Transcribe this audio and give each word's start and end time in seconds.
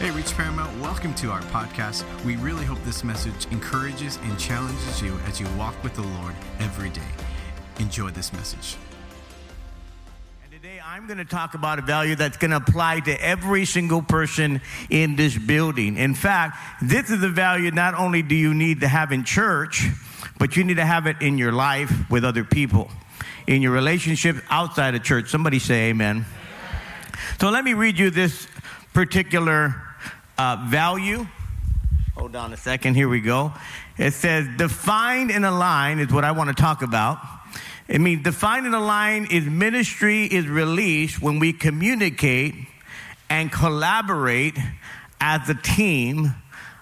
Hey, 0.00 0.10
Reach 0.12 0.34
Paramount, 0.34 0.80
welcome 0.80 1.12
to 1.16 1.30
our 1.30 1.42
podcast. 1.42 2.04
We 2.24 2.36
really 2.36 2.64
hope 2.64 2.82
this 2.84 3.04
message 3.04 3.44
encourages 3.50 4.16
and 4.22 4.38
challenges 4.38 5.02
you 5.02 5.14
as 5.26 5.38
you 5.38 5.46
walk 5.58 5.74
with 5.84 5.94
the 5.94 6.00
Lord 6.00 6.34
every 6.58 6.88
day. 6.88 7.02
Enjoy 7.78 8.08
this 8.08 8.32
message. 8.32 8.78
And 10.42 10.50
today 10.50 10.80
I'm 10.82 11.06
going 11.06 11.18
to 11.18 11.26
talk 11.26 11.52
about 11.52 11.78
a 11.78 11.82
value 11.82 12.14
that's 12.14 12.38
going 12.38 12.52
to 12.52 12.56
apply 12.56 13.00
to 13.00 13.22
every 13.22 13.66
single 13.66 14.00
person 14.00 14.62
in 14.88 15.16
this 15.16 15.36
building. 15.36 15.98
In 15.98 16.14
fact, 16.14 16.56
this 16.80 17.10
is 17.10 17.22
a 17.22 17.28
value 17.28 17.70
not 17.70 17.92
only 17.92 18.22
do 18.22 18.34
you 18.34 18.54
need 18.54 18.80
to 18.80 18.88
have 18.88 19.12
in 19.12 19.22
church, 19.22 19.86
but 20.38 20.56
you 20.56 20.64
need 20.64 20.78
to 20.78 20.86
have 20.86 21.08
it 21.08 21.20
in 21.20 21.36
your 21.36 21.52
life 21.52 21.92
with 22.08 22.24
other 22.24 22.42
people, 22.42 22.90
in 23.46 23.60
your 23.60 23.72
relationships 23.72 24.40
outside 24.48 24.94
of 24.94 25.02
church. 25.02 25.28
Somebody 25.28 25.58
say 25.58 25.90
amen. 25.90 26.24
So 27.38 27.50
let 27.50 27.64
me 27.64 27.74
read 27.74 27.98
you 27.98 28.08
this 28.08 28.48
particular 28.94 29.88
uh, 30.40 30.56
value. 30.64 31.26
Hold 32.16 32.34
on 32.34 32.54
a 32.54 32.56
second. 32.56 32.94
Here 32.94 33.10
we 33.10 33.20
go. 33.20 33.52
It 33.98 34.14
says, 34.14 34.48
define 34.56 35.30
and 35.30 35.44
align 35.44 35.98
is 35.98 36.10
what 36.10 36.24
I 36.24 36.32
want 36.32 36.48
to 36.48 36.54
talk 36.54 36.80
about. 36.80 37.18
It 37.88 38.00
means 38.00 38.22
define 38.22 38.64
and 38.64 38.74
align 38.74 39.26
is 39.30 39.44
ministry 39.44 40.24
is 40.24 40.48
released 40.48 41.20
when 41.20 41.40
we 41.40 41.52
communicate 41.52 42.54
and 43.28 43.52
collaborate 43.52 44.56
as 45.20 45.46
a 45.50 45.54
team, 45.54 46.34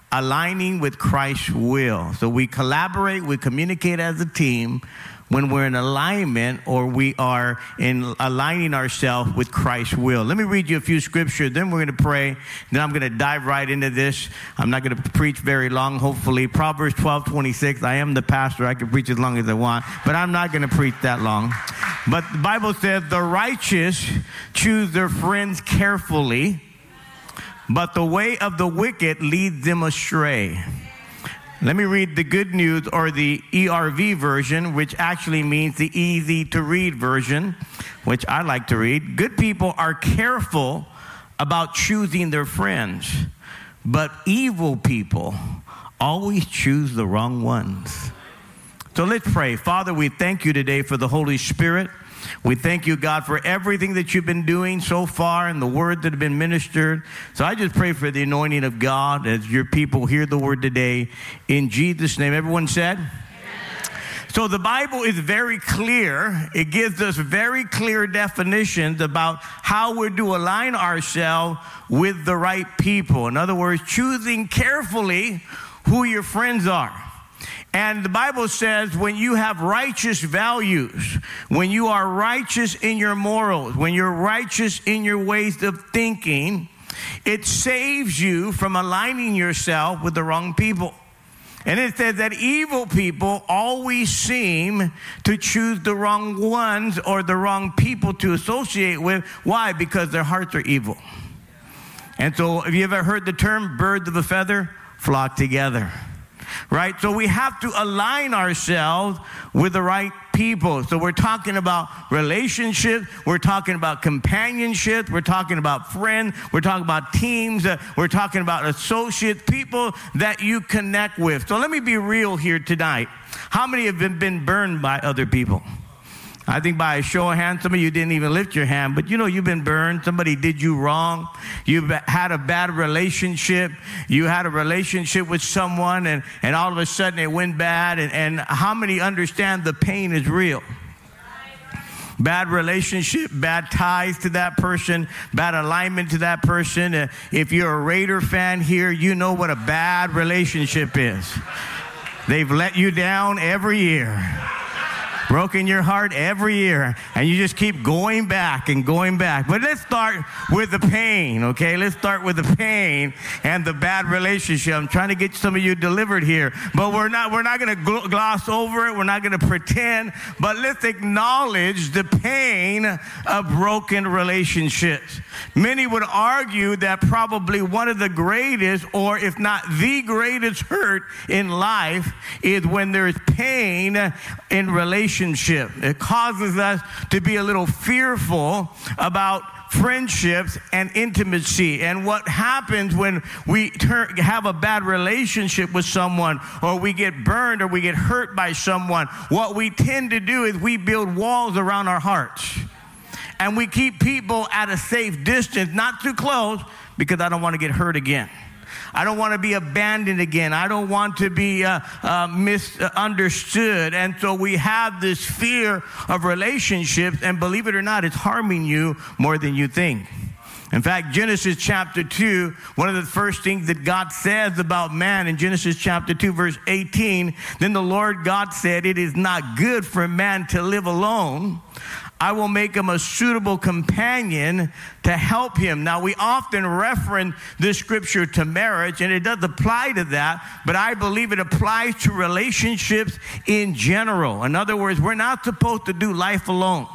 aligning 0.09 0.79
with 0.79 0.97
Christ's 0.97 1.49
will. 1.49 2.13
So 2.13 2.29
we 2.29 2.47
collaborate, 2.47 3.23
we 3.23 3.35
communicate 3.35 3.99
as 3.99 4.21
a 4.21 4.25
team 4.25 4.79
when 5.29 5.49
we're 5.49 5.65
in 5.65 5.75
alignment 5.75 6.61
or 6.65 6.87
we 6.87 7.15
are 7.17 7.59
in 7.77 8.15
aligning 8.19 8.73
ourselves 8.73 9.33
with 9.35 9.51
Christ's 9.51 9.95
will. 9.95 10.23
Let 10.23 10.37
me 10.37 10.43
read 10.43 10.69
you 10.69 10.77
a 10.77 10.81
few 10.81 10.99
scriptures, 10.99 11.51
then 11.51 11.71
we're 11.71 11.85
going 11.85 11.95
to 11.95 12.03
pray. 12.03 12.35
Then 12.71 12.81
I'm 12.81 12.89
going 12.89 13.01
to 13.01 13.09
dive 13.09 13.45
right 13.45 13.69
into 13.69 13.89
this. 13.89 14.29
I'm 14.57 14.69
not 14.69 14.83
going 14.83 14.95
to 14.95 15.09
preach 15.11 15.37
very 15.37 15.69
long, 15.69 15.99
hopefully. 15.99 16.47
Proverbs 16.47 16.95
12 16.95 17.25
26. 17.25 17.83
I 17.83 17.95
am 17.95 18.13
the 18.13 18.21
pastor. 18.21 18.65
I 18.65 18.73
can 18.73 18.89
preach 18.89 19.09
as 19.09 19.19
long 19.19 19.37
as 19.37 19.47
I 19.47 19.53
want, 19.53 19.85
but 20.05 20.15
I'm 20.15 20.31
not 20.31 20.51
going 20.51 20.63
to 20.63 20.67
preach 20.67 20.95
that 21.03 21.21
long. 21.21 21.53
But 22.09 22.23
the 22.31 22.39
Bible 22.39 22.73
says 22.73 23.03
the 23.09 23.21
righteous 23.21 24.09
choose 24.53 24.91
their 24.91 25.09
friends 25.09 25.61
carefully, 25.61 26.61
but 27.69 27.93
the 27.93 28.03
way 28.03 28.37
of 28.39 28.57
the 28.57 28.67
wicked 28.67 29.21
leads 29.21 29.63
them 29.63 29.83
astray. 29.83 30.63
Let 31.61 31.75
me 31.75 31.83
read 31.83 32.15
the 32.15 32.23
good 32.23 32.55
news 32.55 32.87
or 32.87 33.11
the 33.11 33.39
ERV 33.51 34.15
version, 34.15 34.73
which 34.75 34.95
actually 34.97 35.43
means 35.43 35.75
the 35.75 35.91
easy 35.99 36.45
to 36.45 36.61
read 36.61 36.95
version, 36.95 37.57
which 38.05 38.25
I 38.29 38.43
like 38.43 38.67
to 38.67 38.77
read. 38.77 39.17
Good 39.17 39.37
people 39.37 39.73
are 39.77 39.93
careful 39.93 40.85
about 41.37 41.73
choosing 41.73 42.29
their 42.29 42.45
friends, 42.45 43.13
but 43.83 44.09
evil 44.25 44.77
people 44.77 45.35
always 45.99 46.45
choose 46.45 46.95
the 46.95 47.05
wrong 47.05 47.43
ones. 47.43 48.11
So 48.95 49.03
let's 49.03 49.29
pray. 49.29 49.57
Father, 49.57 49.93
we 49.93 50.07
thank 50.07 50.45
you 50.45 50.53
today 50.53 50.81
for 50.81 50.95
the 50.95 51.09
Holy 51.09 51.37
Spirit. 51.37 51.89
We 52.43 52.55
thank 52.55 52.87
you, 52.87 52.95
God, 52.95 53.25
for 53.25 53.45
everything 53.45 53.95
that 53.95 54.13
you've 54.13 54.25
been 54.25 54.45
doing 54.45 54.81
so 54.81 55.05
far 55.05 55.47
and 55.47 55.61
the 55.61 55.67
word 55.67 56.03
that 56.03 56.13
have 56.13 56.19
been 56.19 56.37
ministered. 56.37 57.03
So 57.33 57.45
I 57.45 57.55
just 57.55 57.75
pray 57.75 57.93
for 57.93 58.11
the 58.11 58.23
anointing 58.23 58.63
of 58.63 58.79
God 58.79 59.27
as 59.27 59.49
your 59.49 59.65
people 59.65 60.05
hear 60.05 60.25
the 60.25 60.37
word 60.37 60.61
today. 60.61 61.09
In 61.47 61.69
Jesus' 61.69 62.17
name, 62.17 62.33
everyone 62.33 62.67
said, 62.67 62.99
so 64.31 64.47
the 64.47 64.59
Bible 64.59 65.01
is 65.01 65.17
very 65.17 65.57
clear. 65.57 66.49
It 66.53 66.69
gives 66.69 67.01
us 67.01 67.15
very 67.15 67.65
clear 67.65 68.05
definitions 68.05 69.01
about 69.01 69.39
how 69.41 69.97
we're 69.97 70.11
to 70.11 70.35
align 70.35 70.75
ourselves 70.75 71.59
with 71.89 72.25
the 72.25 72.35
right 72.35 72.67
people. 72.77 73.27
In 73.27 73.37
other 73.37 73.55
words, 73.55 73.81
choosing 73.87 74.47
carefully 74.47 75.43
who 75.87 76.03
your 76.03 76.21
friends 76.21 76.67
are. 76.67 77.08
And 77.71 78.03
the 78.03 78.09
Bible 78.09 78.47
says 78.47 78.97
when 78.97 79.15
you 79.15 79.35
have 79.35 79.61
righteous 79.61 80.19
values, 80.19 81.17
when 81.49 81.69
you 81.69 81.87
are 81.87 82.07
righteous 82.07 82.75
in 82.75 82.97
your 82.97 83.15
morals, 83.15 83.75
when 83.75 83.93
you're 83.93 84.11
righteous 84.11 84.81
in 84.85 85.03
your 85.03 85.23
ways 85.23 85.61
of 85.61 85.79
thinking, 85.91 86.67
it 87.25 87.45
saves 87.45 88.19
you 88.19 88.51
from 88.51 88.75
aligning 88.75 89.35
yourself 89.35 90.03
with 90.03 90.15
the 90.15 90.23
wrong 90.23 90.55
people. 90.55 90.95
And 91.65 91.79
it 91.79 91.97
says 91.97 92.15
that 92.15 92.33
evil 92.33 92.87
people 92.87 93.43
always 93.47 94.09
seem 94.09 94.91
to 95.25 95.37
choose 95.37 95.81
the 95.81 95.93
wrong 95.93 96.41
ones 96.41 96.97
or 96.97 97.21
the 97.21 97.35
wrong 97.35 97.73
people 97.73 98.13
to 98.15 98.33
associate 98.33 98.99
with. 98.99 99.25
Why? 99.43 99.73
Because 99.73 100.09
their 100.09 100.23
hearts 100.23 100.55
are 100.55 100.61
evil. 100.61 100.97
And 102.17 102.35
so, 102.35 102.61
have 102.61 102.73
you 102.73 102.83
ever 102.83 103.03
heard 103.03 103.25
the 103.25 103.33
term 103.33 103.77
birds 103.77 104.07
of 104.07 104.15
a 104.15 104.23
feather 104.23 104.71
flock 104.97 105.35
together? 105.35 105.91
Right? 106.69 106.99
So 106.99 107.11
we 107.11 107.27
have 107.27 107.59
to 107.61 107.71
align 107.75 108.33
ourselves 108.33 109.19
with 109.53 109.73
the 109.73 109.81
right 109.81 110.11
people. 110.33 110.83
So 110.83 110.97
we're 110.97 111.11
talking 111.11 111.57
about 111.57 111.89
relationships, 112.11 113.07
we're 113.25 113.39
talking 113.39 113.75
about 113.75 114.01
companionship, 114.01 115.09
we're 115.09 115.21
talking 115.21 115.57
about 115.57 115.91
friends, 115.91 116.35
we're 116.53 116.61
talking 116.61 116.85
about 116.85 117.11
teams, 117.13 117.65
uh, 117.65 117.77
we're 117.97 118.07
talking 118.07 118.41
about 118.41 118.65
associates, 118.65 119.41
people 119.47 119.93
that 120.15 120.41
you 120.41 120.61
connect 120.61 121.19
with. 121.19 121.47
So 121.47 121.57
let 121.57 121.69
me 121.69 121.79
be 121.81 121.97
real 121.97 122.37
here 122.37 122.59
tonight. 122.59 123.09
How 123.49 123.67
many 123.67 123.85
have 123.87 123.99
been, 123.99 124.17
been 124.17 124.45
burned 124.45 124.81
by 124.81 124.99
other 124.99 125.25
people? 125.25 125.61
I 126.49 126.59
think 126.59 126.79
by 126.79 126.95
a 126.95 127.03
show 127.03 127.29
of 127.29 127.37
hands, 127.37 127.61
some 127.61 127.75
of 127.75 127.79
you 127.79 127.91
didn't 127.91 128.13
even 128.13 128.33
lift 128.33 128.55
your 128.55 128.65
hand, 128.65 128.95
but 128.95 129.07
you 129.07 129.17
know 129.17 129.27
you've 129.27 129.43
been 129.43 129.63
burned. 129.63 130.03
Somebody 130.03 130.35
did 130.35 130.59
you 130.59 130.79
wrong. 130.79 131.27
You've 131.63 131.91
had 131.91 132.31
a 132.31 132.39
bad 132.39 132.71
relationship. 132.71 133.71
You 134.07 134.25
had 134.25 134.47
a 134.47 134.49
relationship 134.49 135.29
with 135.29 135.43
someone, 135.43 136.07
and, 136.07 136.23
and 136.41 136.55
all 136.55 136.71
of 136.71 136.79
a 136.79 136.87
sudden 136.87 137.19
it 137.19 137.31
went 137.31 137.59
bad. 137.59 137.99
And, 137.99 138.11
and 138.11 138.39
how 138.39 138.73
many 138.73 138.99
understand 138.99 139.63
the 139.63 139.73
pain 139.73 140.11
is 140.11 140.27
real? 140.27 140.63
bad 142.21 142.49
relationship, 142.49 143.31
bad 143.33 143.71
ties 143.71 144.17
to 144.17 144.29
that 144.31 144.57
person, 144.57 145.07
bad 145.33 145.53
alignment 145.53 146.11
to 146.11 146.17
that 146.17 146.41
person. 146.41 146.93
Uh, 146.93 147.07
if 147.31 147.53
you're 147.53 147.73
a 147.73 147.79
Raider 147.79 148.19
fan 148.19 148.59
here, 148.59 148.91
you 148.91 149.15
know 149.15 149.31
what 149.31 149.49
a 149.49 149.55
bad 149.55 150.13
relationship 150.13 150.97
is. 150.97 151.33
They've 152.27 152.51
let 152.51 152.75
you 152.75 152.91
down 152.91 153.39
every 153.39 153.79
year 153.79 154.58
broken 155.29 155.67
your 155.67 155.83
heart 155.83 156.11
every 156.11 156.55
year, 156.55 156.95
and 157.13 157.29
you 157.29 157.37
just 157.37 157.55
keep 157.55 157.83
going 157.83 158.27
back 158.27 158.67
and 158.67 158.83
going 158.83 159.17
back. 159.17 159.47
But 159.47 159.61
let's 159.61 159.79
start 159.79 160.25
with 160.51 160.71
the 160.71 160.79
pain, 160.79 161.43
okay? 161.43 161.77
Let's 161.77 161.95
start 161.95 162.23
with 162.23 162.37
the 162.37 162.55
pain 162.55 163.13
and 163.43 163.63
the 163.63 163.73
bad 163.73 164.07
relationship. 164.07 164.73
I'm 164.73 164.87
trying 164.87 165.09
to 165.09 165.15
get 165.15 165.35
some 165.35 165.55
of 165.55 165.61
you 165.61 165.75
delivered 165.75 166.23
here, 166.23 166.51
but 166.73 166.91
we're 166.91 167.09
not. 167.09 167.31
We're 167.31 167.43
not 167.43 167.59
going 167.59 167.75
to 167.75 167.81
gl- 167.81 168.09
gloss 168.09 168.49
over 168.49 168.87
it. 168.87 168.97
We're 168.97 169.03
not 169.03 169.21
going 169.21 169.37
to 169.37 169.47
pretend. 169.47 170.13
But 170.39 170.57
let's 170.57 170.83
acknowledge 170.83 171.91
the 171.91 172.03
pain 172.03 172.99
of 173.27 173.49
broken 173.49 174.07
relationships. 174.07 175.21
Many 175.53 175.85
would 175.85 176.03
argue 176.03 176.75
that 176.77 177.01
probably 177.01 177.61
one 177.61 177.87
of 177.87 177.99
the 177.99 178.09
greatest, 178.09 178.83
or 178.93 179.19
if 179.19 179.37
not 179.37 179.63
the 179.79 180.01
greatest 180.01 180.61
hurt 180.63 181.03
in 181.29 181.49
life, 181.49 182.11
is 182.41 182.65
when 182.65 182.91
there's 182.91 183.15
pain 183.27 183.95
in 184.49 184.71
relationships 184.71 185.18
relationship. 185.19 185.71
It 185.83 185.99
causes 185.99 186.57
us 186.57 186.81
to 187.11 187.21
be 187.21 187.35
a 187.35 187.43
little 187.43 187.65
fearful 187.65 188.69
about 188.97 189.43
friendships 189.71 190.57
and 190.71 190.89
intimacy. 190.95 191.81
And 191.81 192.05
what 192.05 192.27
happens 192.27 192.95
when 192.95 193.21
we 193.45 193.71
have 194.17 194.45
a 194.45 194.53
bad 194.53 194.83
relationship 194.83 195.73
with 195.73 195.85
someone, 195.85 196.39
or 196.63 196.79
we 196.79 196.93
get 196.93 197.23
burned, 197.23 197.61
or 197.61 197.67
we 197.67 197.81
get 197.81 197.95
hurt 197.95 198.35
by 198.35 198.53
someone, 198.53 199.07
what 199.29 199.55
we 199.55 199.69
tend 199.69 200.11
to 200.11 200.19
do 200.19 200.45
is 200.45 200.57
we 200.57 200.77
build 200.77 201.15
walls 201.15 201.57
around 201.57 201.87
our 201.87 201.99
hearts. 201.99 202.59
And 203.39 203.55
we 203.55 203.67
keep 203.67 203.99
people 203.99 204.47
at 204.51 204.69
a 204.69 204.77
safe 204.77 205.23
distance, 205.23 205.69
not 205.73 206.01
too 206.01 206.13
close, 206.13 206.59
because 206.97 207.21
I 207.21 207.29
don't 207.29 207.41
want 207.41 207.53
to 207.53 207.59
get 207.59 207.71
hurt 207.71 207.95
again. 207.95 208.29
I 208.93 209.03
don't 209.03 209.17
want 209.17 209.33
to 209.33 209.37
be 209.37 209.53
abandoned 209.53 210.21
again. 210.21 210.53
I 210.53 210.67
don't 210.67 210.89
want 210.89 211.17
to 211.17 211.29
be 211.29 211.63
uh, 211.63 211.79
uh, 212.03 212.27
misunderstood. 212.27 213.93
And 213.93 214.15
so 214.19 214.33
we 214.33 214.57
have 214.57 215.01
this 215.01 215.23
fear 215.23 215.83
of 216.07 216.23
relationships, 216.23 217.19
and 217.21 217.39
believe 217.39 217.67
it 217.67 217.75
or 217.75 217.81
not, 217.81 218.05
it's 218.05 218.15
harming 218.15 218.65
you 218.65 218.95
more 219.17 219.37
than 219.37 219.55
you 219.55 219.67
think. 219.67 220.07
In 220.71 220.83
fact, 220.83 221.13
Genesis 221.13 221.57
chapter 221.57 222.03
2, 222.03 222.51
one 222.75 222.89
of 222.89 222.95
the 222.95 223.01
first 223.01 223.43
things 223.43 223.67
that 223.67 223.83
God 223.83 224.11
says 224.11 224.59
about 224.59 224.93
man 224.93 225.25
in 225.25 225.37
Genesis 225.37 225.75
chapter 225.75 226.13
2, 226.13 226.31
verse 226.31 226.59
18, 226.67 227.33
then 227.59 227.73
the 227.73 227.81
Lord 227.81 228.23
God 228.23 228.53
said, 228.53 228.85
It 228.85 228.99
is 228.99 229.15
not 229.15 229.57
good 229.57 229.83
for 229.83 230.07
man 230.07 230.45
to 230.47 230.61
live 230.61 230.85
alone. 230.85 231.59
I 232.21 232.33
will 232.33 232.49
make 232.49 232.75
him 232.75 232.89
a 232.89 232.99
suitable 232.99 233.57
companion 233.57 234.73
to 235.03 235.11
help 235.11 235.57
him. 235.57 235.85
Now, 235.85 236.01
we 236.01 236.15
often 236.15 236.67
reference 236.67 237.35
this 237.59 237.77
scripture 237.77 238.25
to 238.25 238.43
marriage, 238.43 239.01
and 239.01 239.13
it 239.13 239.21
does 239.21 239.41
apply 239.41 239.93
to 239.93 240.03
that, 240.05 240.45
but 240.65 240.75
I 240.75 240.95
believe 240.95 241.31
it 241.31 241.39
applies 241.39 241.95
to 242.03 242.11
relationships 242.11 243.17
in 243.47 243.73
general. 243.73 244.43
In 244.43 244.55
other 244.55 244.75
words, 244.75 244.99
we're 244.99 245.15
not 245.15 245.45
supposed 245.45 245.85
to 245.85 245.93
do 245.93 246.11
life 246.11 246.49
alone. 246.49 246.87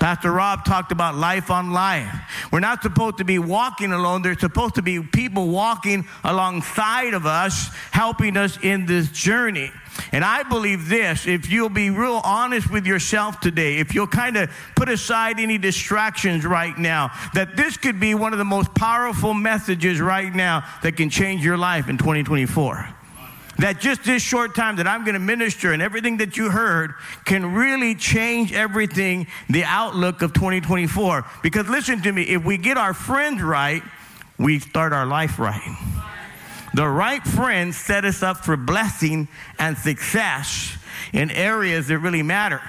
Pastor 0.00 0.32
Rob 0.32 0.64
talked 0.64 0.92
about 0.92 1.14
life 1.14 1.50
on 1.50 1.72
life. 1.72 2.10
We're 2.50 2.60
not 2.60 2.82
supposed 2.82 3.18
to 3.18 3.24
be 3.24 3.38
walking 3.38 3.92
alone. 3.92 4.22
There's 4.22 4.40
supposed 4.40 4.76
to 4.76 4.82
be 4.82 4.98
people 5.02 5.48
walking 5.48 6.06
alongside 6.24 7.12
of 7.12 7.26
us, 7.26 7.68
helping 7.90 8.38
us 8.38 8.58
in 8.62 8.86
this 8.86 9.10
journey. 9.10 9.70
And 10.12 10.24
I 10.24 10.42
believe 10.42 10.88
this 10.88 11.26
if 11.26 11.50
you'll 11.50 11.68
be 11.68 11.90
real 11.90 12.22
honest 12.24 12.70
with 12.70 12.86
yourself 12.86 13.40
today, 13.40 13.76
if 13.76 13.94
you'll 13.94 14.06
kind 14.06 14.38
of 14.38 14.50
put 14.74 14.88
aside 14.88 15.38
any 15.38 15.58
distractions 15.58 16.46
right 16.46 16.76
now, 16.78 17.10
that 17.34 17.54
this 17.56 17.76
could 17.76 18.00
be 18.00 18.14
one 18.14 18.32
of 18.32 18.38
the 18.38 18.44
most 18.44 18.74
powerful 18.74 19.34
messages 19.34 20.00
right 20.00 20.34
now 20.34 20.64
that 20.82 20.96
can 20.96 21.10
change 21.10 21.44
your 21.44 21.58
life 21.58 21.90
in 21.90 21.98
2024 21.98 22.88
that 23.62 23.80
just 23.80 24.04
this 24.04 24.22
short 24.22 24.54
time 24.54 24.76
that 24.76 24.86
I'm 24.86 25.04
going 25.04 25.14
to 25.14 25.20
minister 25.20 25.72
and 25.72 25.82
everything 25.82 26.18
that 26.18 26.36
you 26.36 26.50
heard 26.50 26.94
can 27.24 27.54
really 27.54 27.94
change 27.94 28.52
everything, 28.52 29.26
the 29.48 29.64
outlook 29.64 30.22
of 30.22 30.32
2024. 30.32 31.24
Because 31.42 31.68
listen 31.68 32.02
to 32.02 32.12
me, 32.12 32.22
if 32.22 32.44
we 32.44 32.56
get 32.56 32.76
our 32.76 32.94
friends 32.94 33.42
right, 33.42 33.82
we 34.38 34.58
start 34.58 34.92
our 34.92 35.06
life 35.06 35.38
right. 35.38 35.60
The 36.72 36.86
right 36.86 37.22
friends 37.22 37.76
set 37.76 38.04
us 38.04 38.22
up 38.22 38.38
for 38.38 38.56
blessing 38.56 39.28
and 39.58 39.76
success 39.76 40.76
in 41.12 41.30
areas 41.30 41.88
that 41.88 41.98
really 41.98 42.22
matter. 42.22 42.62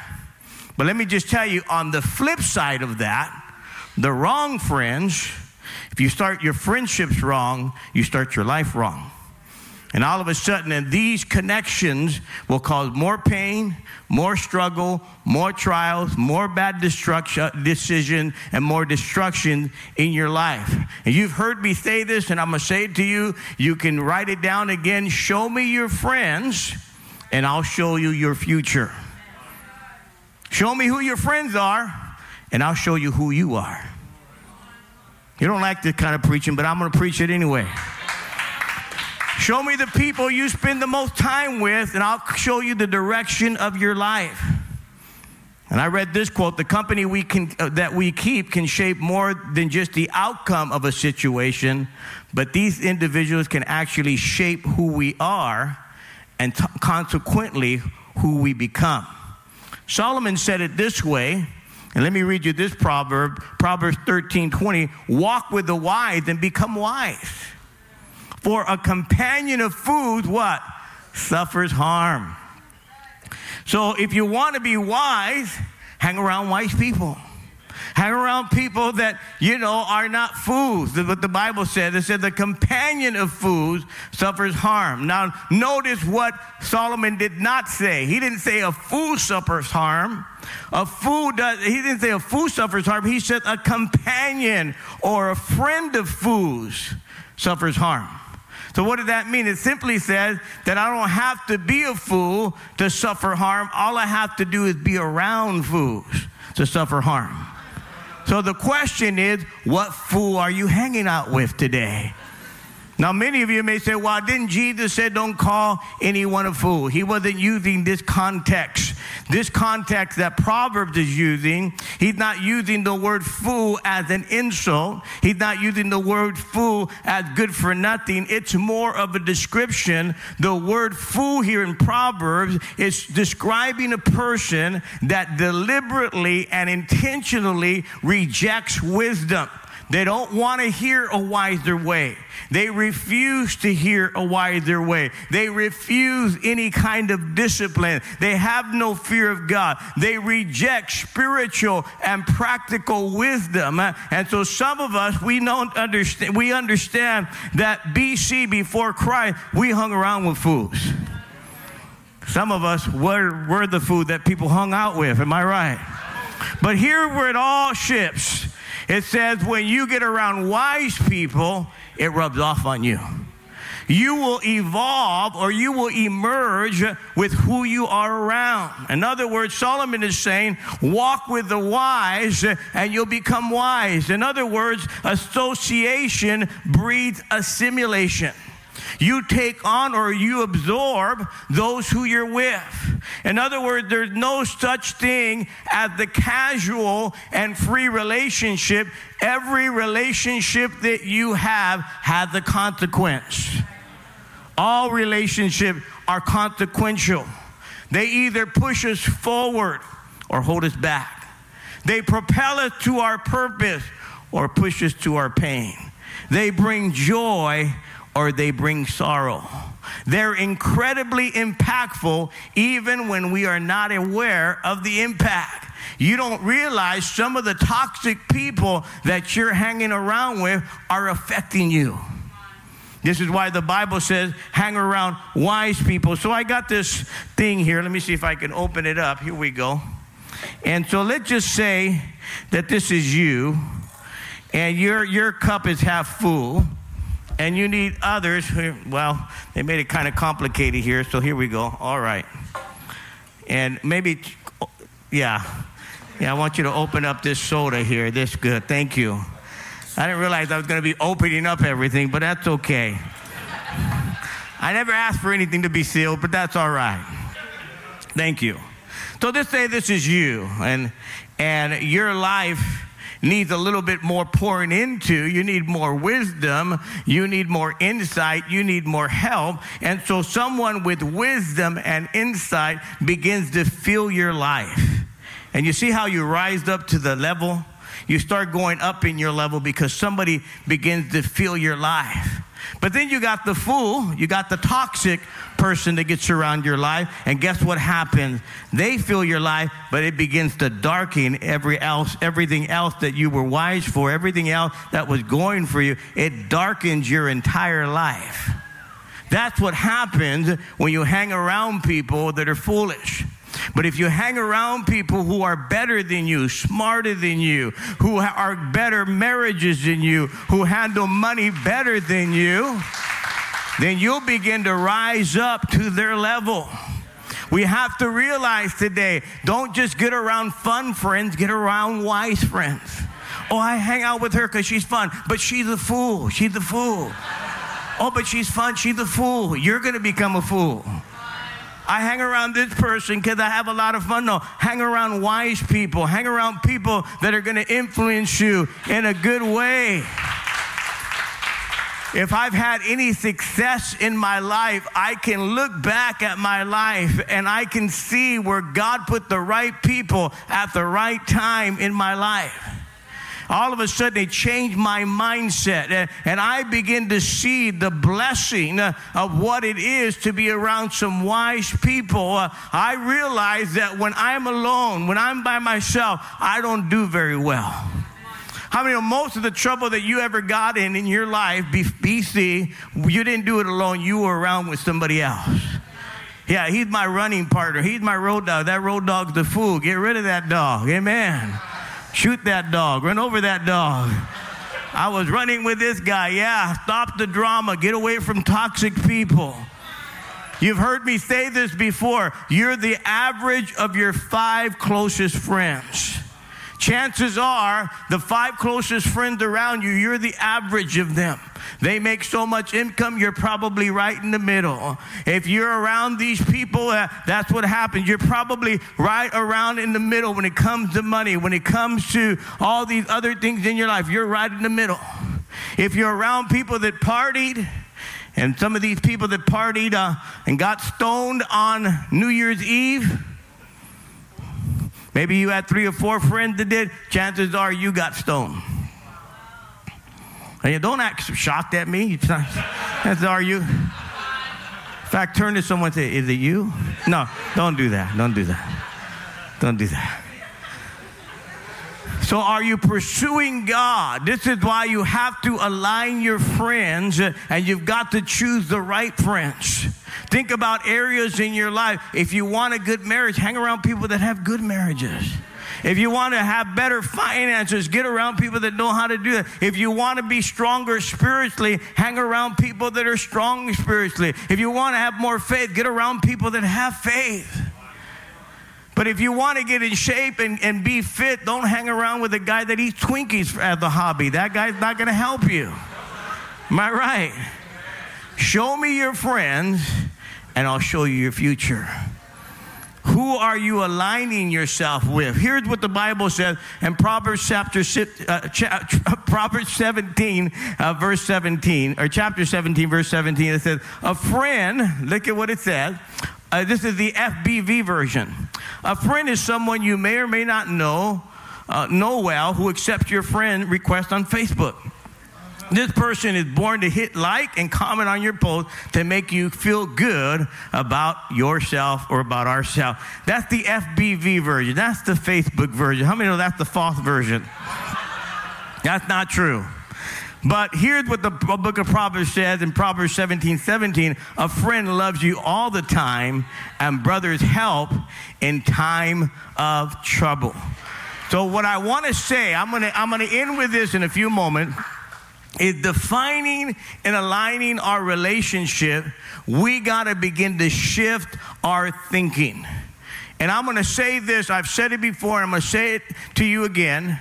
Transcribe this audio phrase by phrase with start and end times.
[0.77, 3.37] But let me just tell you on the flip side of that,
[3.97, 5.29] the wrong friends,
[5.91, 9.11] if you start your friendships wrong, you start your life wrong.
[9.93, 13.75] And all of a sudden, and these connections will cause more pain,
[14.07, 20.73] more struggle, more trials, more bad destruction, decision, and more destruction in your life.
[21.03, 23.35] And you've heard me say this, and I'm going to say it to you.
[23.57, 25.09] You can write it down again.
[25.09, 26.73] Show me your friends,
[27.33, 28.91] and I'll show you your future.
[30.51, 31.93] Show me who your friends are,
[32.53, 33.89] and I'll show you who you are.
[35.37, 37.67] You don't like this kind of preaching, but I'm going to preach it anyway.
[39.41, 42.85] Show me the people you spend the most time with, and I'll show you the
[42.85, 44.39] direction of your life.
[45.71, 48.97] And I read this quote the company we can, uh, that we keep can shape
[48.97, 51.87] more than just the outcome of a situation,
[52.35, 55.75] but these individuals can actually shape who we are
[56.37, 57.81] and t- consequently
[58.19, 59.07] who we become.
[59.87, 61.47] Solomon said it this way,
[61.95, 66.39] and let me read you this proverb Proverbs 13 20 walk with the wise and
[66.39, 67.17] become wise.
[68.41, 70.61] For a companion of food, what?
[71.13, 72.35] Suffers harm.
[73.65, 75.55] So if you want to be wise,
[75.99, 77.17] hang around wise people.
[77.93, 80.93] Hang around people that, you know, are not fools.
[80.93, 81.93] That's what the Bible said.
[81.93, 85.07] It said the companion of fools suffers harm.
[85.07, 88.05] Now, notice what Solomon did not say.
[88.05, 90.25] He didn't say a fool suffers harm.
[90.71, 93.05] A fool does, he didn't say a fool suffers harm.
[93.05, 96.93] He said a companion or a friend of fools
[97.35, 98.07] suffers harm.
[98.75, 99.47] So, what does that mean?
[99.47, 103.69] It simply says that I don't have to be a fool to suffer harm.
[103.73, 106.05] All I have to do is be around fools
[106.55, 107.35] to suffer harm.
[108.27, 112.13] So, the question is what fool are you hanging out with today?
[112.97, 116.87] Now, many of you may say, well, didn't Jesus say don't call anyone a fool?
[116.87, 118.90] He wasn't using this context.
[119.29, 125.03] This context that Proverbs is using, he's not using the word fool as an insult.
[125.21, 128.27] He's not using the word fool as good for nothing.
[128.29, 130.15] It's more of a description.
[130.39, 138.81] The word fool here in Proverbs is describing a person that deliberately and intentionally rejects
[138.81, 139.49] wisdom.
[139.91, 142.17] They don't want to hear a wiser way.
[142.49, 145.11] They refuse to hear a wiser way.
[145.29, 148.01] They refuse any kind of discipline.
[148.19, 149.77] They have no fear of God.
[149.97, 153.79] They reject spiritual and practical wisdom.
[153.79, 159.71] And so some of us, we don't understand, we understand that BC before Christ, we
[159.71, 160.77] hung around with fools.
[162.27, 165.19] Some of us were, were the food that people hung out with.
[165.19, 165.97] Am I right?
[166.61, 168.47] But here where it all shifts,
[168.91, 171.67] it says when you get around wise people,
[171.97, 172.99] it rubs off on you.
[173.87, 176.83] You will evolve or you will emerge
[177.15, 178.89] with who you are around.
[178.89, 184.09] In other words, Solomon is saying, walk with the wise and you'll become wise.
[184.09, 188.33] In other words, association breeds assimilation.
[189.01, 193.01] You take on or you absorb those who you're with.
[193.25, 198.87] In other words, there's no such thing as the casual and free relationship.
[199.19, 203.57] Every relationship that you have has a consequence.
[204.55, 207.25] All relationships are consequential.
[207.89, 209.81] They either push us forward
[210.29, 211.27] or hold us back.
[211.85, 213.83] They propel us to our purpose
[214.31, 215.73] or push us to our pain.
[216.29, 217.73] They bring joy
[218.15, 219.43] or they bring sorrow.
[220.05, 225.67] They're incredibly impactful even when we are not aware of the impact.
[225.97, 231.71] You don't realize some of the toxic people that you're hanging around with are affecting
[231.71, 231.97] you.
[233.03, 236.15] This is why the Bible says hang around wise people.
[236.15, 237.01] So I got this
[237.35, 237.81] thing here.
[237.81, 239.19] Let me see if I can open it up.
[239.19, 239.81] Here we go.
[240.63, 242.01] And so let's just say
[242.51, 243.57] that this is you,
[244.53, 246.63] and your, your cup is half full
[247.39, 248.45] and you need others.
[248.87, 251.75] Well, they made it kind of complicated here, so here we go.
[251.79, 252.25] All right.
[253.47, 254.21] And maybe,
[255.11, 255.43] yeah,
[256.21, 258.11] Yeah, I want you to open up this soda here.
[258.11, 258.67] This good.
[258.67, 259.19] Thank you.
[259.97, 262.95] I didn't realize I was going to be opening up everything, but that's okay.
[264.59, 267.03] I never asked for anything to be sealed, but that's all right.
[268.09, 268.59] Thank you.
[269.19, 270.91] So this day, this is you, and
[271.39, 272.85] and your life
[273.21, 275.13] needs a little bit more pouring into.
[275.13, 276.79] You need more wisdom.
[277.05, 278.43] You need more insight.
[278.49, 279.57] You need more help.
[279.81, 285.05] And so someone with wisdom and insight begins to fill your life.
[285.53, 287.63] And you see how you rise up to the level?
[288.07, 292.40] You start going up in your level because somebody begins to fill your life.
[292.81, 295.19] But then you got the fool, you got the toxic
[295.57, 298.41] person that gets around your life, and guess what happens?
[298.73, 303.29] They fill your life, but it begins to darken every else, everything else that you
[303.29, 305.95] were wise for, everything else that was going for you.
[306.15, 308.49] It darkens your entire life.
[309.29, 313.23] That's what happens when you hang around people that are foolish.
[313.75, 318.17] But if you hang around people who are better than you, smarter than you, who
[318.17, 322.79] are better marriages than you, who handle money better than you,
[323.79, 326.67] then you'll begin to rise up to their level.
[327.51, 333.01] We have to realize today don't just get around fun friends, get around wise friends.
[333.49, 336.29] Oh, I hang out with her because she's fun, but she's a fool.
[336.29, 337.11] She's a fool.
[337.99, 338.75] Oh, but she's fun.
[338.75, 339.57] She's a fool.
[339.57, 340.85] You're going to become a fool.
[341.91, 344.23] I hang around this person because I have a lot of fun.
[344.23, 346.05] No, hang around wise people.
[346.05, 349.97] Hang around people that are going to influence you in a good way.
[352.13, 357.19] If I've had any success in my life, I can look back at my life
[357.27, 361.93] and I can see where God put the right people at the right time in
[361.93, 362.80] my life
[363.51, 365.91] all of a sudden it changed my mindset.
[365.91, 370.49] And, and I begin to see the blessing uh, of what it is to be
[370.49, 372.31] around some wise people.
[372.31, 377.37] Uh, I realize that when I'm alone, when I'm by myself, I don't do very
[377.37, 377.69] well.
[378.71, 382.73] How many most of the trouble that you ever got in in your life, BC,
[382.95, 385.61] you didn't do it alone, you were around with somebody else.
[386.47, 387.81] Yeah, he's my running partner.
[387.81, 388.67] He's my road dog.
[388.67, 389.79] That road dog's the fool.
[389.79, 390.87] Get rid of that dog.
[390.89, 391.59] Amen.
[392.13, 393.03] Shoot that dog.
[393.03, 394.11] Run over that dog.
[394.93, 396.29] I was running with this guy.
[396.29, 397.77] Yeah, stop the drama.
[397.77, 399.55] Get away from toxic people.
[400.59, 402.33] You've heard me say this before.
[402.49, 406.19] You're the average of your five closest friends.
[406.81, 411.39] Chances are, the five closest friends around you, you're the average of them.
[411.79, 414.97] They make so much income, you're probably right in the middle.
[415.27, 418.07] If you're around these people, uh, that's what happens.
[418.07, 422.11] You're probably right around in the middle when it comes to money, when it comes
[422.13, 424.09] to all these other things in your life.
[424.09, 424.99] You're right in the middle.
[425.77, 427.69] If you're around people that partied,
[428.35, 430.15] and some of these people that partied uh,
[430.47, 433.23] and got stoned on New Year's Eve,
[435.13, 438.61] maybe you had three or four friends that did, chances are you got stoned.
[440.63, 442.15] And you don't act shocked at me.
[442.17, 443.57] That's are you?
[443.57, 446.71] In fact, turn to someone and say, Is it you?
[447.07, 448.15] No, don't do that.
[448.15, 448.83] Don't do that.
[449.59, 450.21] Don't do that.
[452.31, 454.25] So, are you pursuing God?
[454.25, 458.69] This is why you have to align your friends uh, and you've got to choose
[458.69, 459.83] the right friends.
[460.29, 462.01] Think about areas in your life.
[462.15, 465.29] If you want a good marriage, hang around people that have good marriages.
[465.83, 469.31] If you want to have better finances, get around people that know how to do
[469.33, 469.47] that.
[469.59, 474.33] If you want to be stronger spiritually, hang around people that are strong spiritually.
[474.49, 477.70] If you want to have more faith, get around people that have faith.
[479.01, 482.21] But if you want to get in shape and, and be fit, don't hang around
[482.21, 484.29] with a guy that eats Twinkies as the hobby.
[484.29, 485.73] That guy's not going to help you.
[486.69, 487.51] Am I right?
[488.37, 489.81] Show me your friends,
[490.53, 491.87] and I'll show you your future.
[493.05, 495.35] Who are you aligning yourself with?
[495.35, 502.07] Here's what the Bible says in Proverbs chapter uh, Proverbs 17 uh, verse 17 or
[502.07, 505.95] chapter 17 verse 17 it says a friend look at what it says
[506.51, 508.31] uh, this is the FBV version
[508.83, 511.23] a friend is someone you may or may not know
[511.69, 514.75] uh, know well who accepts your friend request on Facebook
[515.71, 519.49] this person is born to hit like and comment on your post to make you
[519.49, 522.99] feel good about yourself or about ourselves.
[523.25, 524.75] That's the FBV version.
[524.75, 526.05] That's the Facebook version.
[526.05, 527.43] How many know that's the false version?
[528.83, 529.65] That's not true.
[530.43, 535.21] But here's what the book of Proverbs says in Proverbs 17 17 a friend loves
[535.21, 536.45] you all the time,
[536.79, 537.91] and brothers help
[538.41, 540.55] in time of trouble.
[541.29, 543.93] So, what I want to say, I'm going to I'm going to end with this
[543.93, 544.75] in a few moments
[545.59, 549.05] is defining and aligning our relationship,
[549.47, 552.65] we got to begin to shift our thinking.
[553.39, 556.03] And I'm going to say this, I've said it before, I'm going to say it
[556.35, 557.19] to you again.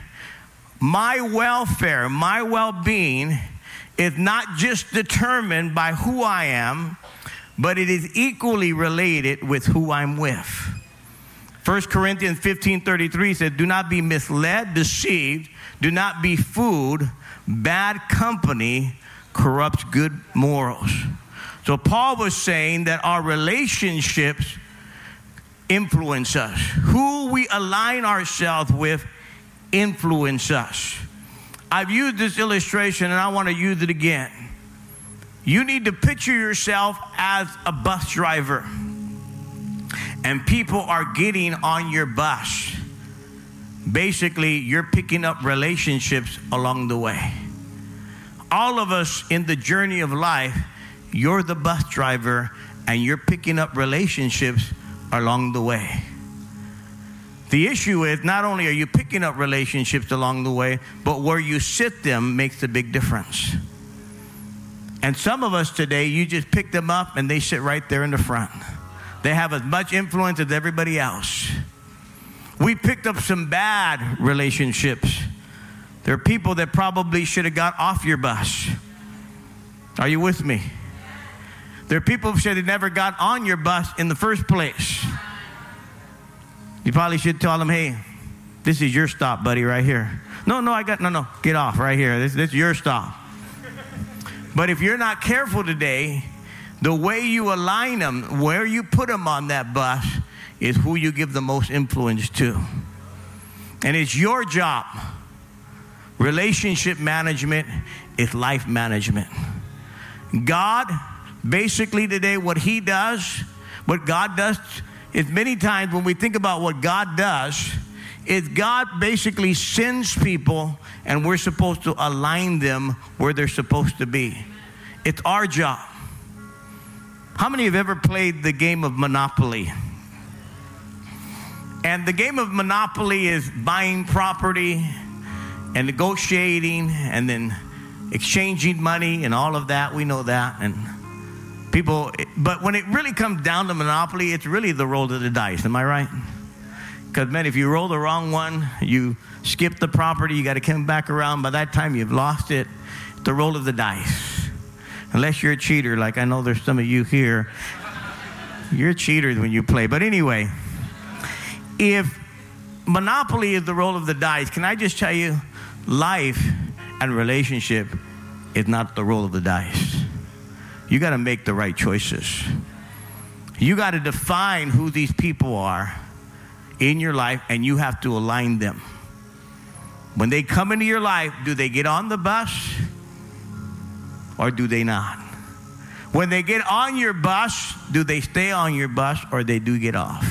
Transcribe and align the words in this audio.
My 0.80 1.20
welfare, 1.20 2.08
my 2.08 2.42
well 2.42 2.72
being 2.72 3.38
is 3.98 4.16
not 4.16 4.56
just 4.56 4.92
determined 4.92 5.74
by 5.74 5.92
who 5.92 6.22
I 6.22 6.44
am, 6.46 6.96
but 7.58 7.78
it 7.78 7.90
is 7.90 8.16
equally 8.16 8.72
related 8.72 9.46
with 9.46 9.66
who 9.66 9.92
I'm 9.92 10.16
with. 10.16 10.48
1 11.66 11.82
Corinthians 11.82 12.38
15 12.38 12.80
33 12.80 13.34
said, 13.34 13.56
Do 13.58 13.66
not 13.66 13.90
be 13.90 14.00
misled, 14.00 14.72
deceived, 14.72 15.50
do 15.82 15.90
not 15.90 16.22
be 16.22 16.36
fooled. 16.36 17.02
Bad 17.46 18.00
company 18.08 18.94
corrupts 19.34 19.84
good 19.84 20.18
morals. 20.34 20.90
So 21.66 21.76
Paul 21.76 22.16
was 22.16 22.34
saying 22.34 22.84
that 22.84 23.04
our 23.04 23.22
relationships 23.22 24.56
influence 25.68 26.36
us. 26.36 26.58
Who 26.84 27.30
we 27.30 27.46
align 27.48 28.06
ourselves 28.06 28.72
with 28.72 29.04
influence 29.72 30.50
us. 30.50 30.96
I've 31.70 31.90
used 31.90 32.18
this 32.18 32.38
illustration 32.38 33.10
and 33.10 33.20
I 33.20 33.28
want 33.28 33.48
to 33.48 33.54
use 33.54 33.80
it 33.82 33.90
again. 33.90 34.30
You 35.44 35.64
need 35.64 35.86
to 35.86 35.92
picture 35.92 36.32
yourself 36.32 36.98
as 37.16 37.48
a 37.64 37.72
bus 37.72 38.12
driver, 38.12 38.64
and 40.22 40.46
people 40.46 40.80
are 40.80 41.12
getting 41.14 41.54
on 41.54 41.90
your 41.90 42.06
bus. 42.06 42.74
Basically, 43.90 44.58
you're 44.58 44.88
picking 44.92 45.24
up 45.24 45.42
relationships 45.42 46.38
along 46.52 46.88
the 46.88 46.98
way. 46.98 47.32
All 48.50 48.78
of 48.78 48.92
us 48.92 49.24
in 49.30 49.46
the 49.46 49.56
journey 49.56 50.00
of 50.00 50.12
life, 50.12 50.56
you're 51.12 51.42
the 51.42 51.54
bus 51.54 51.88
driver, 51.88 52.50
and 52.86 53.02
you're 53.02 53.16
picking 53.16 53.58
up 53.58 53.76
relationships 53.76 54.64
along 55.12 55.52
the 55.52 55.62
way. 55.62 56.02
The 57.50 57.66
issue 57.66 58.04
is 58.04 58.22
not 58.22 58.44
only 58.44 58.68
are 58.68 58.72
you 58.72 58.86
picking 58.86 59.24
up 59.24 59.36
relationships 59.36 60.12
along 60.12 60.44
the 60.44 60.52
way, 60.52 60.78
but 61.04 61.20
where 61.20 61.38
you 61.38 61.58
sit 61.58 62.04
them 62.04 62.36
makes 62.36 62.62
a 62.62 62.68
big 62.68 62.92
difference. 62.92 63.54
And 65.02 65.16
some 65.16 65.42
of 65.42 65.52
us 65.52 65.70
today, 65.70 66.06
you 66.06 66.26
just 66.26 66.50
pick 66.50 66.70
them 66.70 66.90
up 66.90 67.16
and 67.16 67.28
they 67.28 67.40
sit 67.40 67.60
right 67.60 67.86
there 67.88 68.04
in 68.04 68.12
the 68.12 68.18
front. 68.18 68.50
They 69.22 69.34
have 69.34 69.52
as 69.52 69.64
much 69.64 69.92
influence 69.92 70.38
as 70.38 70.52
everybody 70.52 70.98
else. 70.98 71.50
We 72.60 72.74
picked 72.76 73.06
up 73.06 73.18
some 73.18 73.50
bad 73.50 74.20
relationships. 74.20 75.20
There 76.04 76.14
are 76.14 76.18
people 76.18 76.54
that 76.56 76.72
probably 76.72 77.24
should 77.24 77.46
have 77.46 77.54
got 77.54 77.74
off 77.78 78.04
your 78.04 78.16
bus. 78.16 78.68
Are 79.98 80.08
you 80.08 80.20
with 80.20 80.44
me? 80.44 80.62
There 81.88 81.98
are 81.98 82.02
people 82.02 82.32
who 82.32 82.38
should 82.38 82.56
have 82.56 82.66
never 82.66 82.90
got 82.90 83.16
on 83.18 83.44
your 83.44 83.56
bus 83.56 83.88
in 83.98 84.08
the 84.08 84.14
first 84.14 84.46
place. 84.46 85.04
You 86.84 86.92
probably 86.92 87.18
should 87.18 87.40
tell 87.40 87.58
them, 87.58 87.68
hey, 87.68 87.96
this 88.62 88.80
is 88.80 88.94
your 88.94 89.08
stop, 89.08 89.44
buddy, 89.44 89.64
right 89.64 89.84
here. 89.84 90.20
No, 90.46 90.60
no, 90.60 90.72
I 90.72 90.82
got, 90.82 91.00
no, 91.00 91.08
no, 91.08 91.26
get 91.42 91.56
off 91.56 91.78
right 91.78 91.98
here. 91.98 92.18
This, 92.18 92.34
this 92.34 92.50
is 92.50 92.54
your 92.54 92.74
stop. 92.74 93.14
But 94.54 94.70
if 94.70 94.80
you're 94.80 94.98
not 94.98 95.20
careful 95.20 95.62
today, 95.62 96.24
the 96.82 96.94
way 96.94 97.20
you 97.20 97.52
align 97.52 97.98
them, 97.98 98.40
where 98.40 98.64
you 98.64 98.82
put 98.82 99.08
them 99.08 99.28
on 99.28 99.48
that 99.48 99.72
bus, 99.74 100.04
is 100.58 100.76
who 100.76 100.94
you 100.94 101.12
give 101.12 101.32
the 101.32 101.40
most 101.40 101.70
influence 101.70 102.28
to. 102.30 102.60
And 103.82 103.96
it's 103.96 104.14
your 104.14 104.44
job. 104.44 104.86
Relationship 106.18 106.98
management 106.98 107.66
is 108.18 108.34
life 108.34 108.66
management. 108.66 109.28
God, 110.44 110.86
basically 111.48 112.06
today, 112.06 112.36
what 112.36 112.58
He 112.58 112.80
does, 112.80 113.42
what 113.86 114.04
God 114.04 114.36
does 114.36 114.58
is 115.12 115.28
many 115.28 115.56
times 115.56 115.92
when 115.92 116.04
we 116.04 116.14
think 116.14 116.36
about 116.36 116.60
what 116.60 116.80
God 116.80 117.16
does, 117.16 117.72
is 118.26 118.48
God 118.48 118.86
basically 119.00 119.54
sends 119.54 120.16
people 120.16 120.78
and 121.04 121.24
we're 121.24 121.36
supposed 121.36 121.82
to 121.84 121.94
align 121.98 122.58
them 122.58 122.90
where 123.18 123.32
they're 123.32 123.48
supposed 123.48 123.98
to 123.98 124.06
be. 124.06 124.38
It's 125.04 125.20
our 125.24 125.46
job. 125.46 125.80
How 127.36 127.48
many 127.48 127.64
have 127.64 127.74
ever 127.74 127.96
played 127.96 128.42
the 128.42 128.52
game 128.52 128.84
of 128.84 128.98
Monopoly? 128.98 129.72
And 131.82 132.06
the 132.06 132.12
game 132.12 132.38
of 132.38 132.52
Monopoly 132.52 133.28
is 133.28 133.50
buying 133.50 134.04
property 134.04 134.86
and 135.74 135.86
negotiating 135.86 136.90
and 136.90 137.28
then 137.28 137.56
exchanging 138.12 138.82
money 138.82 139.24
and 139.24 139.34
all 139.34 139.56
of 139.56 139.68
that. 139.68 139.94
We 139.94 140.04
know 140.04 140.22
that. 140.24 140.56
And 140.60 140.76
people, 141.72 142.12
but 142.36 142.62
when 142.62 142.74
it 142.74 142.86
really 142.88 143.12
comes 143.12 143.42
down 143.42 143.68
to 143.68 143.74
Monopoly, 143.74 144.32
it's 144.32 144.46
really 144.46 144.72
the 144.72 144.86
roll 144.86 145.12
of 145.12 145.20
the 145.20 145.30
dice. 145.30 145.64
Am 145.64 145.76
I 145.76 145.84
right? 145.84 146.08
Because, 147.08 147.28
man, 147.28 147.46
if 147.46 147.56
you 147.56 147.68
roll 147.68 147.88
the 147.88 147.98
wrong 147.98 148.30
one, 148.30 148.68
you 148.80 149.16
skip 149.42 149.78
the 149.78 149.88
property, 149.88 150.34
you 150.34 150.44
got 150.44 150.54
to 150.54 150.60
come 150.60 150.86
back 150.86 151.10
around. 151.10 151.42
By 151.42 151.50
that 151.50 151.72
time, 151.72 151.94
you've 151.96 152.12
lost 152.12 152.50
it. 152.50 152.66
The 153.24 153.34
roll 153.34 153.56
of 153.56 153.64
the 153.64 153.72
dice. 153.72 154.48
Unless 155.12 155.42
you're 155.42 155.52
a 155.52 155.56
cheater, 155.56 155.96
like 155.96 156.18
I 156.18 156.24
know 156.24 156.42
there's 156.42 156.62
some 156.62 156.78
of 156.78 156.86
you 156.86 157.04
here. 157.04 157.50
You're 158.72 158.90
a 158.90 158.94
cheater 158.94 159.34
when 159.34 159.50
you 159.50 159.62
play. 159.64 159.88
But 159.88 160.02
anyway, 160.02 160.48
if 161.78 162.18
Monopoly 162.86 163.54
is 163.54 163.64
the 163.64 163.74
roll 163.74 163.96
of 163.96 164.06
the 164.06 164.14
dice, 164.14 164.50
can 164.50 164.64
I 164.64 164.76
just 164.76 164.98
tell 164.98 165.12
you, 165.12 165.36
life 165.86 166.40
and 167.00 167.14
relationship 167.14 167.88
is 168.54 168.68
not 168.68 168.94
the 168.94 169.04
roll 169.04 169.24
of 169.24 169.32
the 169.32 169.40
dice. 169.40 169.99
You 170.90 170.98
got 170.98 171.10
to 171.10 171.18
make 171.18 171.44
the 171.44 171.54
right 171.54 171.74
choices. 171.74 172.42
You 173.58 173.76
got 173.76 173.92
to 173.92 174.00
define 174.00 174.68
who 174.68 174.90
these 174.90 175.12
people 175.12 175.54
are 175.54 175.94
in 176.80 176.98
your 176.98 177.14
life, 177.14 177.42
and 177.48 177.64
you 177.64 177.76
have 177.76 178.00
to 178.00 178.16
align 178.16 178.58
them. 178.58 178.80
When 180.16 180.30
they 180.30 180.42
come 180.42 180.72
into 180.72 180.84
your 180.84 181.00
life, 181.00 181.32
do 181.44 181.54
they 181.54 181.68
get 181.68 181.86
on 181.86 182.08
the 182.08 182.18
bus 182.18 182.74
or 184.38 184.50
do 184.50 184.66
they 184.66 184.82
not? 184.82 185.18
When 186.12 186.28
they 186.28 186.42
get 186.42 186.66
on 186.68 186.96
your 186.96 187.12
bus, 187.12 187.72
do 187.92 188.02
they 188.02 188.20
stay 188.20 188.50
on 188.50 188.74
your 188.74 188.88
bus 188.88 189.18
or 189.30 189.44
they 189.44 189.60
do 189.60 189.78
get 189.78 189.94
off? 189.94 190.26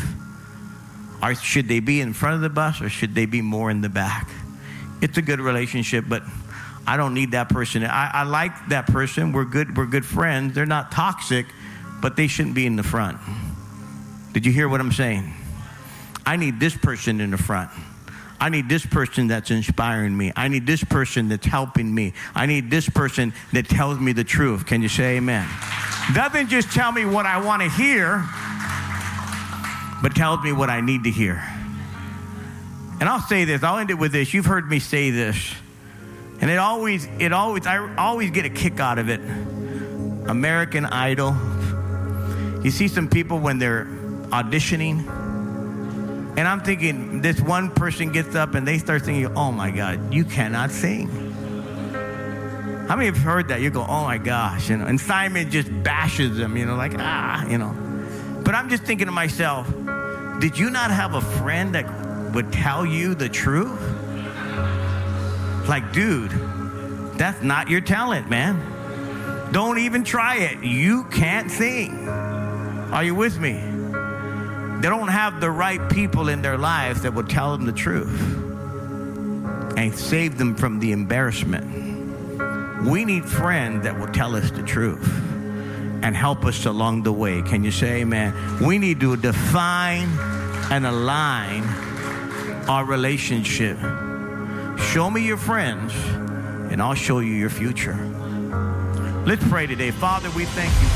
Or 1.24 1.36
should 1.36 1.68
they 1.68 1.80
be 1.80 2.02
in 2.02 2.14
front 2.14 2.36
of 2.36 2.42
the 2.42 2.50
bus 2.50 2.82
or 2.82 2.90
should 2.90 3.16
they 3.16 3.26
be 3.26 3.42
more 3.42 3.72
in 3.72 3.80
the 3.80 3.90
back? 3.90 4.30
It's 5.02 5.18
a 5.18 5.22
good 5.22 5.40
relationship, 5.40 6.06
but 6.08 6.24
I 6.90 6.98
don't 6.98 7.14
need 7.14 7.34
that 7.34 7.50
person. 7.50 7.84
I, 7.84 8.10
I 8.12 8.24
like 8.24 8.70
that 8.70 8.88
person. 8.88 9.32
We're 9.32 9.46
good. 9.46 9.78
We're 9.78 9.86
good 9.86 10.04
friends. 10.04 10.56
They're 10.56 10.66
not 10.66 10.92
toxic, 10.92 11.46
but 12.02 12.16
they 12.16 12.26
shouldn't 12.26 12.56
be 12.56 12.66
in 12.66 12.78
the 12.78 12.82
front. 12.82 13.20
Did 14.34 14.44
you 14.44 14.52
hear 14.52 14.68
what 14.68 14.82
I'm 14.82 14.92
saying? 14.92 15.32
I 16.26 16.36
need 16.36 16.60
this 16.60 16.76
person 16.76 17.22
in 17.22 17.30
the 17.30 17.38
front. 17.38 17.70
I 18.40 18.50
need 18.50 18.70
this 18.70 18.88
person 18.88 19.28
that's 19.28 19.52
inspiring 19.52 20.18
me. 20.18 20.32
I 20.36 20.48
need 20.48 20.66
this 20.66 20.84
person 20.84 21.30
that's 21.30 21.46
helping 21.46 21.94
me. 21.94 22.14
I 22.34 22.48
need 22.48 22.72
this 22.72 22.90
person 22.90 23.36
that 23.54 23.70
tells 23.70 24.00
me 24.00 24.12
the 24.12 24.24
truth. 24.24 24.66
Can 24.66 24.82
you 24.82 24.90
say 24.90 25.18
amen? 25.18 25.48
Doesn't 26.16 26.50
just 26.50 26.72
tell 26.72 26.92
me 26.92 27.06
what 27.06 27.28
I 27.28 27.40
want 27.46 27.62
to 27.62 27.70
hear, 27.70 28.28
but 30.02 30.16
tells 30.16 30.44
me 30.44 30.54
what 30.54 30.72
I 30.72 30.82
need 30.82 31.04
to 31.04 31.12
hear. 31.12 31.36
And 33.00 33.08
I'll 33.08 33.22
say 33.22 33.46
this, 33.46 33.62
I'll 33.62 33.78
end 33.78 33.92
it 33.92 34.00
with 34.00 34.12
this. 34.12 34.34
You've 34.34 34.48
heard 34.48 34.68
me 34.68 34.80
say 34.80 35.12
this. 35.12 35.54
And 36.42 36.50
it 36.50 36.58
always, 36.58 37.08
it 37.20 37.34
always, 37.34 37.68
I 37.68 37.96
always 37.96 38.32
get 38.32 38.46
a 38.46 38.50
kick 38.50 38.80
out 38.80 38.98
of 38.98 39.10
it. 39.10 39.20
American 40.30 40.86
Idol. 40.86 41.36
You 42.64 42.72
see 42.72 42.88
some 42.88 43.10
people 43.10 43.40
when 43.40 43.58
they're 43.60 43.86
auditioning, 44.30 45.08
and 46.38 46.48
I'm 46.48 46.62
thinking 46.62 47.22
this 47.22 47.42
one 47.42 47.72
person 47.72 48.12
gets 48.12 48.36
up 48.36 48.54
and 48.54 48.68
they 48.68 48.78
start 48.78 49.04
singing, 49.04 49.26
oh 49.36 49.52
my 49.52 49.72
God, 49.72 50.14
you 50.14 50.24
cannot 50.24 50.72
sing. 50.72 51.08
How 52.88 52.96
many 52.96 53.08
have 53.08 53.18
heard 53.18 53.50
that? 53.50 53.62
You 53.62 53.70
go, 53.70 53.82
oh 53.82 54.04
my 54.04 54.18
gosh, 54.18 54.70
you 54.70 54.78
know, 54.78 54.86
and 54.86 55.00
Simon 55.00 55.52
just 55.52 55.70
bashes 55.84 56.38
them, 56.38 56.56
you 56.58 56.66
know, 56.66 56.76
like, 56.76 56.94
ah, 56.98 57.46
you 57.48 57.58
know. 57.58 57.76
But 58.44 58.56
I'm 58.56 58.70
just 58.70 58.84
thinking 58.84 59.08
to 59.08 59.12
myself, 59.12 59.68
did 60.40 60.58
you 60.58 60.70
not 60.70 60.90
have 60.92 61.14
a 61.14 61.22
friend 61.22 61.76
that 61.76 62.34
would 62.34 62.54
tell 62.54 62.86
you 62.86 63.16
the 63.16 63.30
truth? 63.30 63.80
Like, 65.70 65.94
dude, 65.94 66.32
that's 67.16 67.44
not 67.44 67.70
your 67.70 67.80
talent, 67.80 68.28
man. 68.28 69.52
Don't 69.52 69.78
even 69.78 70.04
try 70.04 70.38
it. 70.38 70.64
You 70.64 71.04
can't 71.12 71.52
sing. 71.52 72.10
Are 72.10 73.04
you 73.04 73.14
with 73.14 73.40
me? 73.40 73.54
They 74.82 74.90
don't 74.90 75.10
have 75.10 75.40
the 75.40 75.52
right 75.52 75.88
people 75.92 76.28
in 76.28 76.42
their 76.42 76.58
lives 76.58 77.04
that 77.04 77.14
will 77.14 77.28
tell 77.28 77.56
them 77.56 77.68
the 77.68 77.72
truth 77.72 78.20
and 79.78 79.94
save 79.94 80.40
them 80.40 80.56
from 80.56 80.80
the 80.80 80.92
embarrassment. 80.92 82.88
We 82.88 83.06
need 83.06 83.26
friends 83.26 83.84
that 83.84 84.00
will 84.00 84.08
tell 84.08 84.36
us 84.36 84.50
the 84.50 84.64
truth 84.64 85.08
and 86.02 86.16
help 86.16 86.46
us 86.46 86.66
along 86.66 87.04
the 87.04 87.14
way. 87.14 87.44
Can 87.44 87.64
you 87.64 87.72
say 87.72 88.02
amen? 88.02 88.34
We 88.60 88.80
need 88.80 89.00
to 89.02 89.16
define 89.18 90.08
and 90.72 90.88
align 90.88 91.62
our 92.68 92.86
relationship 92.86 93.78
Show 94.82 95.10
me 95.10 95.22
your 95.22 95.38
friends, 95.38 95.94
and 96.72 96.82
I'll 96.82 96.96
show 96.96 97.20
you 97.20 97.34
your 97.34 97.50
future. 97.50 97.96
Let's 99.26 99.48
pray 99.48 99.68
today. 99.68 99.92
Father, 99.92 100.30
we 100.32 100.46
thank 100.46 100.72
you. 100.82 100.88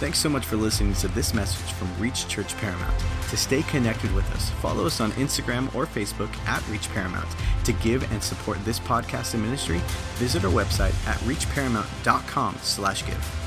Thanks 0.00 0.18
so 0.18 0.30
much 0.30 0.46
for 0.46 0.56
listening 0.56 0.94
to 0.94 1.08
this 1.08 1.34
message 1.34 1.72
from 1.74 1.88
Reach 1.98 2.26
Church 2.26 2.56
Paramount. 2.56 2.98
To 3.28 3.36
stay 3.36 3.62
connected 3.64 4.10
with 4.14 4.30
us, 4.34 4.48
follow 4.62 4.86
us 4.86 4.98
on 4.98 5.12
Instagram 5.12 5.74
or 5.74 5.84
Facebook 5.84 6.34
at 6.46 6.66
Reach 6.68 6.88
Paramount. 6.94 7.28
To 7.64 7.72
give 7.74 8.10
and 8.10 8.22
support 8.22 8.64
this 8.64 8.80
podcast 8.80 9.34
and 9.34 9.42
ministry, 9.42 9.82
visit 10.14 10.42
our 10.42 10.50
website 10.50 10.94
at 11.06 11.18
reachparamount.com 11.18 12.56
slash 12.62 13.04
give. 13.06 13.39